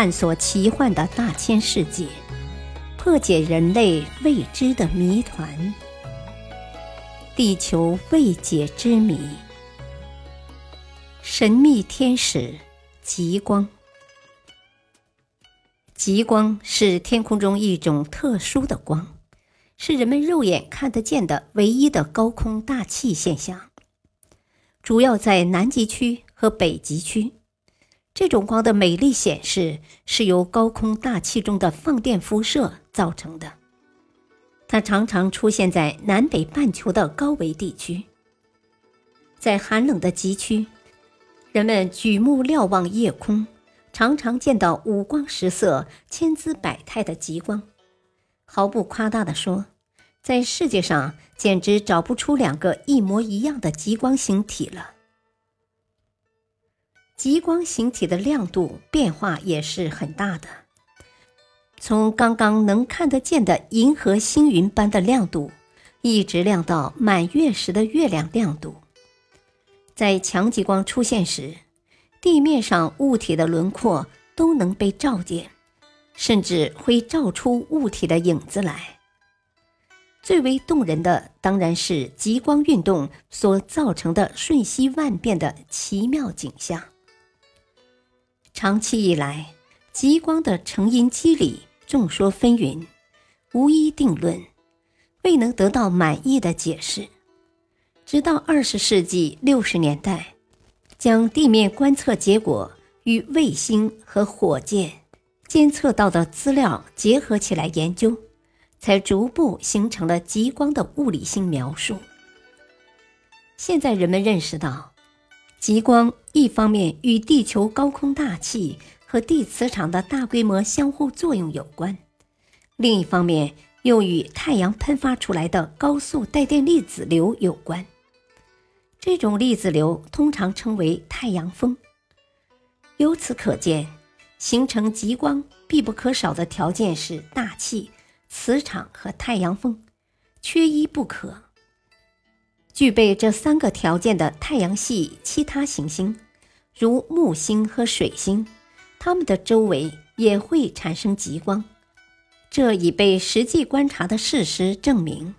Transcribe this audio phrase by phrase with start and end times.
[0.00, 2.06] 探索奇幻的大千世界，
[2.96, 5.74] 破解人类未知的谜团。
[7.36, 9.20] 地球未解之谜，
[11.20, 12.54] 神秘天使
[13.02, 13.68] 极光。
[15.94, 19.18] 极光是天空中一种特殊的光，
[19.76, 23.68] 是人们肉眼看得见的唯一的高空大气现象。
[24.82, 27.32] 主要在南极区和北极区，
[28.20, 33.50] 这种光的美丽显示是由高空大气中的放电辐射造成的。
[34.68, 38.02] 它常常出现在南北半球的高纬地区，
[39.38, 40.66] 在寒冷的极区，
[41.50, 43.46] 人们举目瞭望夜空，
[43.90, 47.62] 常常见到五光十色、千姿百态的极光。
[48.44, 49.64] 毫不夸大地说。
[50.22, 54.90] 在世界上，简直找不出两个一模一样的极光星体了。
[57.20, 60.48] 极光形体的亮度变化也是很大的，
[61.78, 65.50] 从刚刚能看得见的银河星云般的亮度，
[66.00, 68.74] 一直亮到满月时的月亮亮度。
[69.94, 71.54] 在强极光出现时，
[72.22, 75.50] 地面上物体的轮廓都能被照见，
[76.14, 78.98] 甚至会照出物体的影子来。
[80.22, 86.82] 最为动人的当然是极光运动所造成的瞬息万变的奇妙景象。
[88.60, 89.54] 长期以来，
[89.90, 92.86] 极光的成因机理众说纷纭，
[93.54, 94.38] 无一定论，
[95.22, 97.08] 未能得到满意的解释。
[98.04, 100.34] 直到二十世纪六十年代，
[100.98, 102.70] 将地面观测结果
[103.04, 104.92] 与卫星和火箭
[105.48, 108.14] 监测到的资料结合起来研究。
[108.78, 111.96] 才逐步形成了极光的物理性描述。
[113.56, 114.92] 现在人们认识到，
[115.60, 121.98] 极光一方面与地球高空大气和地磁场的大规模相互作用有关，
[122.76, 127.84] 另一方面又与太阳喷发出来的高速带电粒子流有关。
[128.98, 131.76] 这种粒子流通常称为太阳风。
[132.96, 133.86] 由此可见，
[134.38, 137.90] 形成极光必不可少的条件是大气。
[138.32, 139.82] 磁场和太阳风
[140.40, 141.49] 缺一不可。
[142.72, 146.18] 具备这三个条件的太阳系其他行星，
[146.78, 148.46] 如木星和水星，
[148.98, 151.64] 它们的周围也会产生极光。
[152.50, 155.34] 这已被实际观察的事实证明。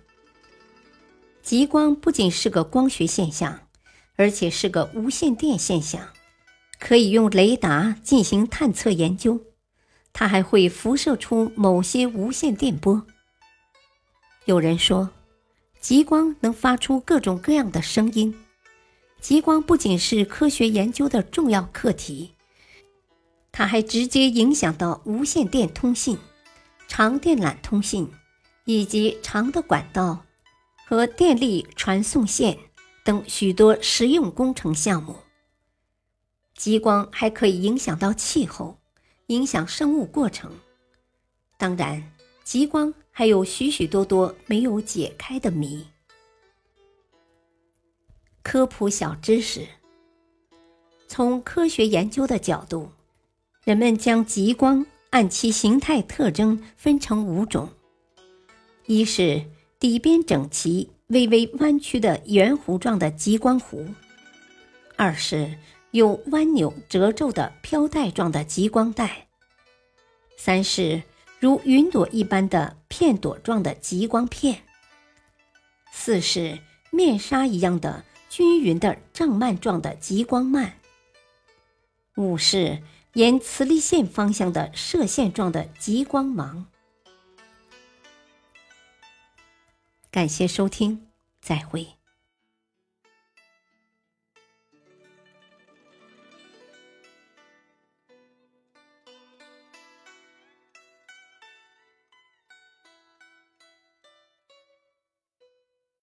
[1.42, 3.60] 极光不仅是个光学现象，
[4.16, 6.08] 而且是个无线电现象，
[6.78, 9.40] 可以用雷达进行探测研究。
[10.12, 13.04] 它还会辐射出某些无线电波。
[14.44, 15.10] 有人说，
[15.82, 18.34] 极光能发出各种各样的声音。
[19.20, 22.32] 极光不仅是科学研究的重要课题，
[23.50, 26.16] 它还直接影响到无线电通信、
[26.88, 28.10] 长电缆通信
[28.64, 30.24] 以及长的管道
[30.86, 32.56] 和电力传送线
[33.04, 35.16] 等许多实用工程项目。
[36.56, 38.78] 极光还可以影响到气候。
[39.28, 40.52] 影响生物过程。
[41.56, 42.12] 当然，
[42.44, 45.86] 极光还有许许多多没有解开的谜。
[48.42, 49.64] 科普小知识：
[51.06, 52.90] 从科学研究的角度，
[53.62, 57.68] 人们将极光按其形态特征分成五种：
[58.86, 59.44] 一是
[59.78, 63.86] 底边整齐、微微弯曲的圆弧状的极光弧；
[64.96, 65.58] 二是。
[65.92, 69.28] 有弯扭褶皱的飘带状的极光带。
[70.38, 71.02] 三是
[71.42, 74.62] 如云朵一般的片朵状的极光片。
[75.90, 76.56] 四是
[76.92, 80.70] 面纱一样的均匀的胀蔓状的极光幔。
[82.14, 82.80] 五是
[83.14, 86.66] 沿磁力线方向的射线状的极光芒。
[90.12, 91.08] 感谢收听，
[91.40, 91.88] 再会。